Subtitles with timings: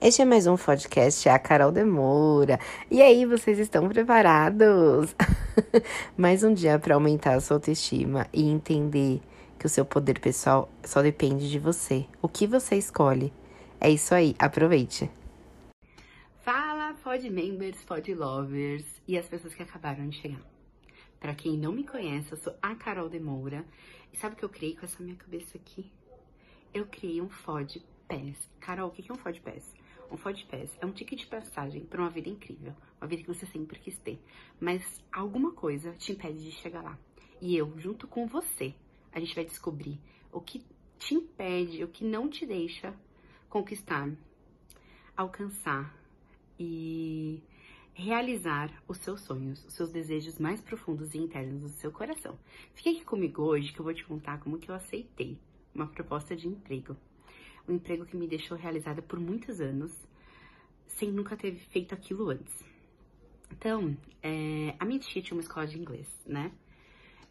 [0.00, 2.60] Este é mais um podcast, é a Carol Demora.
[2.88, 5.12] E aí, vocês estão preparados?
[6.16, 9.20] mais um dia para aumentar a sua autoestima e entender
[9.58, 12.06] que o seu poder pessoal só depende de você.
[12.22, 13.32] O que você escolhe?
[13.80, 15.10] É isso aí, aproveite.
[16.42, 20.40] Fala, pod members, pod lovers e as pessoas que acabaram de chegar.
[21.18, 23.64] Para quem não me conhece, eu sou a Carol Demoura.
[24.12, 25.90] E sabe o que eu criei com essa minha cabeça aqui?
[26.72, 28.48] Eu criei um FOD PES.
[28.60, 29.77] Carol, o que é um FOD PES?
[30.10, 33.28] Um FOD PES é um ticket de passagem para uma vida incrível, uma vida que
[33.28, 34.18] você sempre quis ter,
[34.58, 36.98] mas alguma coisa te impede de chegar lá.
[37.40, 38.74] E eu, junto com você,
[39.12, 40.00] a gente vai descobrir
[40.32, 40.64] o que
[40.98, 42.94] te impede, o que não te deixa
[43.48, 44.10] conquistar,
[45.16, 45.94] alcançar
[46.58, 47.42] e
[47.92, 52.38] realizar os seus sonhos, os seus desejos mais profundos e internos do seu coração.
[52.74, 55.38] Fique aqui comigo hoje que eu vou te contar como que eu aceitei
[55.74, 56.96] uma proposta de emprego
[57.68, 59.92] um emprego que me deixou realizada por muitos anos,
[60.86, 62.64] sem nunca ter feito aquilo antes.
[63.52, 66.52] Então, é, a minha tia tinha uma escola de inglês, né?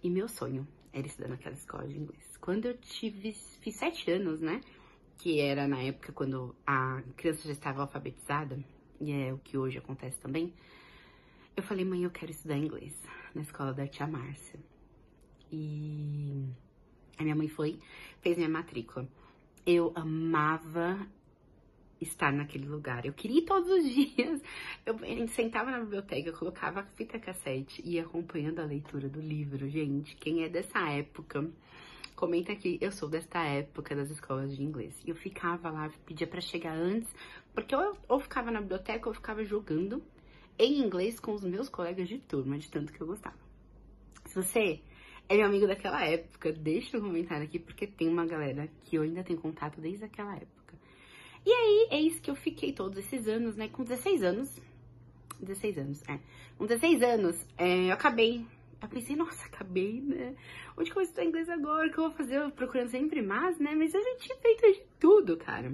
[0.04, 2.38] E meu sonho era estudar naquela escola de inglês.
[2.38, 4.62] Quando eu tive, fiz sete anos, né?
[5.18, 8.64] Que era na época quando a criança já estava alfabetizada,
[9.02, 10.54] e é o que hoje acontece também.
[11.56, 12.96] Eu falei, mãe, eu quero estudar inglês
[13.34, 14.60] na escola da tia Márcia.
[15.52, 16.46] E
[17.18, 17.80] a minha mãe foi,
[18.22, 19.08] fez minha matrícula
[19.68, 21.06] eu amava
[22.00, 23.06] estar naquele lugar.
[23.06, 24.42] Eu queria ir todos os dias.
[24.86, 29.68] Eu, sentava na biblioteca, colocava a fita cassete e ia acompanhando a leitura do livro.
[29.68, 31.46] Gente, quem é dessa época,
[32.16, 32.78] comenta aqui.
[32.80, 34.96] Eu sou desta época das escolas de inglês.
[35.06, 37.14] Eu ficava lá, pedia para chegar antes,
[37.54, 40.02] porque eu ou ficava na biblioteca ou ficava jogando
[40.58, 43.36] em inglês com os meus colegas de turma, de tanto que eu gostava.
[44.26, 44.82] Se você
[45.30, 49.02] é meu amigo daquela época, deixa um comentário aqui, porque tem uma galera que eu
[49.02, 50.76] ainda tenho contato desde aquela época.
[51.46, 53.68] E aí, é isso que eu fiquei todos esses anos, né?
[53.68, 54.62] Com 16 anos.
[55.40, 56.20] 16 anos, é.
[56.58, 58.46] Com 16 anos, é, eu acabei.
[58.82, 60.36] Eu pensei, nossa, acabei, né?
[60.78, 61.88] Onde que eu vou estudar inglês agora?
[61.88, 62.36] O que eu vou fazer?
[62.36, 63.74] Eu procurando sempre mais, né?
[63.76, 65.74] Mas eu já tinha feito de tudo, cara.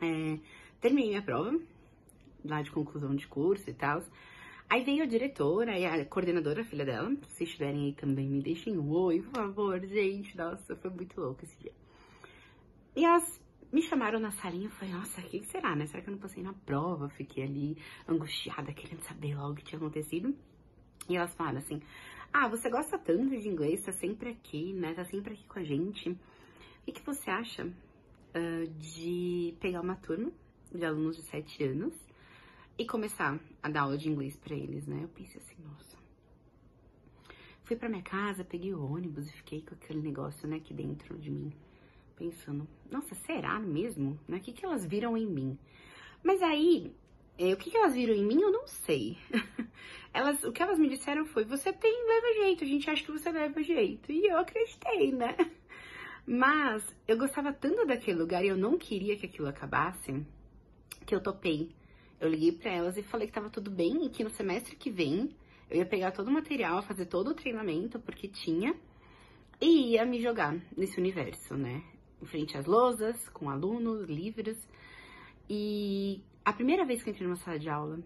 [0.00, 0.38] É,
[0.80, 1.58] terminei minha prova,
[2.44, 4.02] lá de conclusão de curso e tal.
[4.70, 7.10] Aí veio a diretora e a coordenadora, a filha dela.
[7.28, 10.36] Se estiverem aí também, me deixem um oi, por favor, gente.
[10.36, 11.72] Nossa, foi muito louco esse dia.
[12.94, 13.40] E elas
[13.72, 15.86] me chamaram na salinha e falei, nossa, o que será, né?
[15.86, 17.08] Será que eu não passei na prova?
[17.08, 20.34] Fiquei ali angustiada, querendo saber logo o que tinha acontecido.
[21.08, 21.80] E elas falaram assim,
[22.30, 24.92] ah, você gosta tanto de inglês, tá sempre aqui, né?
[24.92, 26.10] Tá sempre aqui com a gente.
[26.10, 26.18] O
[26.84, 30.30] que, que você acha uh, de pegar uma turma
[30.70, 32.07] de alunos de 7 anos
[32.78, 35.00] e começar a dar aula de inglês para eles, né?
[35.02, 35.98] Eu pensei assim, nossa.
[37.64, 41.18] Fui para minha casa, peguei o ônibus e fiquei com aquele negócio, né, aqui dentro
[41.18, 41.52] de mim,
[42.16, 44.18] pensando, nossa, será mesmo?
[44.26, 44.38] Né?
[44.38, 45.58] O que, que elas viram em mim?
[46.22, 46.94] Mas aí,
[47.36, 49.18] é, o que, que elas viram em mim, eu não sei.
[50.14, 53.12] elas, o que elas me disseram foi, você tem, leva jeito, a gente acha que
[53.12, 54.10] você leva jeito.
[54.12, 55.36] E eu acreditei, né?
[56.26, 60.24] Mas eu gostava tanto daquele lugar e eu não queria que aquilo acabasse,
[61.04, 61.74] que eu topei
[62.20, 64.90] eu liguei para elas e falei que tava tudo bem e que no semestre que
[64.90, 65.30] vem
[65.70, 68.74] eu ia pegar todo o material, fazer todo o treinamento, porque tinha,
[69.60, 71.82] e ia me jogar nesse universo, né?
[72.22, 74.56] Em frente às lousas, com alunos, livros.
[75.48, 78.00] E a primeira vez que eu entrei numa sala de aula,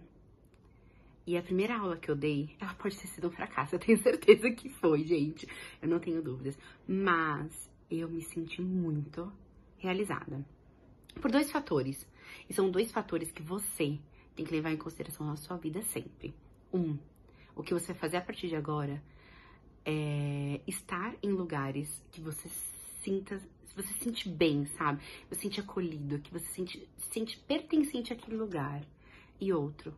[1.25, 3.99] e a primeira aula que eu dei, ela pode ter sido um fracasso, eu tenho
[4.03, 5.47] certeza que foi, gente.
[5.81, 6.59] Eu não tenho dúvidas.
[6.87, 9.33] Mas eu me senti muito
[9.79, 10.45] realizada.
[11.21, 12.07] Por dois fatores.
[12.49, 13.99] E são dois fatores que você
[14.35, 16.35] tem que levar em consideração na sua vida sempre.
[16.73, 16.99] Um,
[17.55, 19.03] o que você vai fazer a partir de agora
[19.85, 22.49] é estar em lugares que você
[23.03, 23.41] sinta,
[23.75, 25.03] você se sente bem, sabe?
[25.29, 28.83] Você se sente acolhido, que você se sente, se sente pertencente àquele lugar.
[29.41, 29.95] E outro,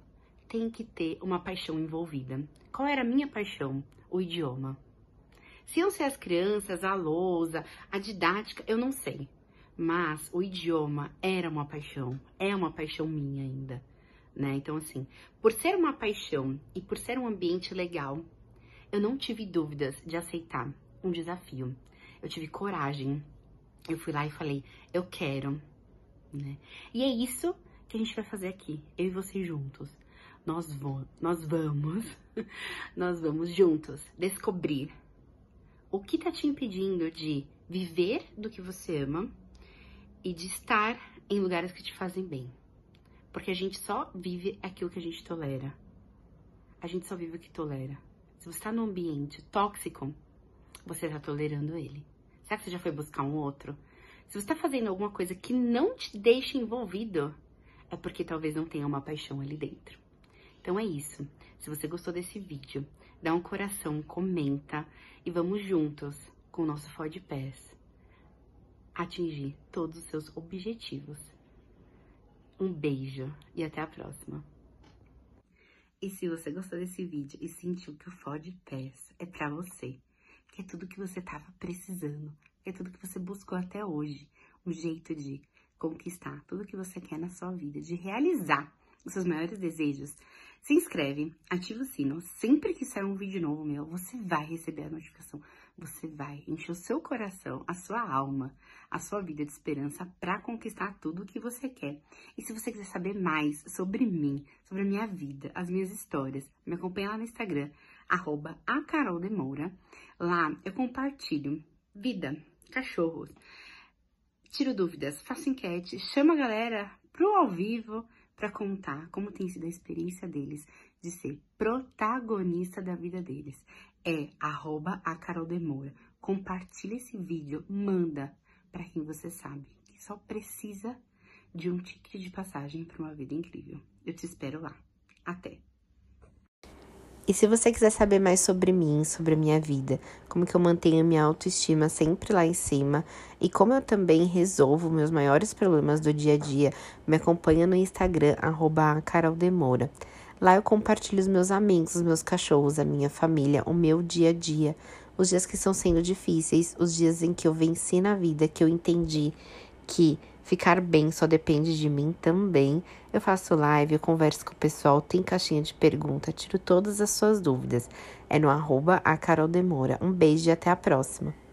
[0.48, 2.42] tem que ter uma paixão envolvida.
[2.72, 3.82] Qual era a minha paixão?
[4.10, 4.78] O idioma.
[5.66, 9.28] Se iam ser as crianças, a lousa, a didática, eu não sei.
[9.76, 13.82] Mas o idioma era uma paixão, é uma paixão minha ainda,
[14.34, 14.54] né?
[14.54, 15.06] Então, assim,
[15.42, 18.24] por ser uma paixão e por ser um ambiente legal,
[18.92, 20.72] eu não tive dúvidas de aceitar
[21.02, 21.74] um desafio.
[22.22, 23.22] Eu tive coragem.
[23.88, 25.60] Eu fui lá e falei, eu quero,
[26.32, 26.56] né?
[26.94, 27.54] E é isso
[27.88, 29.90] que a gente vai fazer aqui, eu e você juntos.
[30.46, 30.66] Nós,
[31.20, 32.04] nós vamos,
[32.96, 34.92] nós vamos juntos descobrir
[35.90, 39.30] o que tá te impedindo de viver do que você ama
[40.24, 40.98] e de estar
[41.28, 42.50] em lugares que te fazem bem.
[43.30, 45.74] Porque a gente só vive aquilo que a gente tolera.
[46.80, 47.98] A gente só vive o que tolera.
[48.38, 50.14] Se você está num ambiente tóxico,
[50.86, 52.04] você está tolerando ele.
[52.44, 53.76] Será que você já foi buscar um outro?
[54.28, 57.34] Se você está fazendo alguma coisa que não te deixa envolvido,
[57.90, 59.98] é porque talvez não tenha uma paixão ali dentro.
[60.60, 61.26] Então é isso.
[61.58, 62.86] Se você gostou desse vídeo,
[63.22, 64.86] dá um coração, comenta
[65.24, 66.16] e vamos juntos
[66.50, 67.74] com o nosso Ford Pass
[68.94, 71.18] atingir todos os seus objetivos.
[72.60, 74.44] Um beijo e até a próxima.
[76.00, 79.98] E se você gostou desse vídeo e sentiu que o Ford Pass é pra você,
[80.48, 82.32] que é tudo que você tava precisando,
[82.62, 84.28] que é tudo que você buscou até hoje,
[84.64, 85.42] um jeito de
[85.78, 88.72] conquistar tudo que você quer na sua vida, de realizar
[89.04, 90.14] os seus maiores desejos,
[90.64, 92.22] se inscreve, ativa o sino.
[92.22, 95.40] Sempre que sair um vídeo novo meu, você vai receber a notificação.
[95.76, 98.56] Você vai encher o seu coração, a sua alma,
[98.90, 102.00] a sua vida de esperança para conquistar tudo o que você quer.
[102.38, 106.50] E se você quiser saber mais sobre mim, sobre a minha vida, as minhas histórias,
[106.64, 107.70] me acompanha lá no Instagram,
[108.08, 109.20] arroba a Carol.
[110.18, 111.62] Lá eu compartilho
[111.94, 112.34] vida,
[112.70, 113.28] cachorros,
[114.50, 119.64] tiro dúvidas, faço enquete, chamo a galera pro ao vivo para contar como tem sido
[119.64, 120.66] a experiência deles
[121.00, 123.64] de ser protagonista da vida deles.
[124.04, 125.94] É arroba a Carol Demora.
[126.20, 128.36] Compartilha esse vídeo, manda
[128.70, 130.98] para quem você sabe que só precisa
[131.54, 133.80] de um ticket de passagem para uma vida incrível.
[134.04, 134.76] Eu te espero lá.
[135.24, 135.73] Até!
[137.26, 139.98] E se você quiser saber mais sobre mim, sobre a minha vida,
[140.28, 143.02] como que eu mantenho minha autoestima sempre lá em cima
[143.40, 146.70] e como eu também resolvo meus maiores problemas do dia a dia,
[147.06, 148.36] me acompanha no Instagram,
[149.06, 149.90] caroldemora.
[150.38, 154.28] Lá eu compartilho os meus amigos, os meus cachorros, a minha família, o meu dia
[154.28, 154.76] a dia,
[155.16, 158.62] os dias que estão sendo difíceis, os dias em que eu venci na vida, que
[158.62, 159.32] eu entendi
[159.86, 162.82] que ficar bem só depende de mim também.
[163.12, 167.10] Eu faço live, eu converso com o pessoal, tem caixinha de pergunta, tiro todas as
[167.10, 167.88] suas dúvidas.
[168.28, 169.98] É no arroba a Carol Demora.
[170.00, 171.43] Um beijo e até a próxima.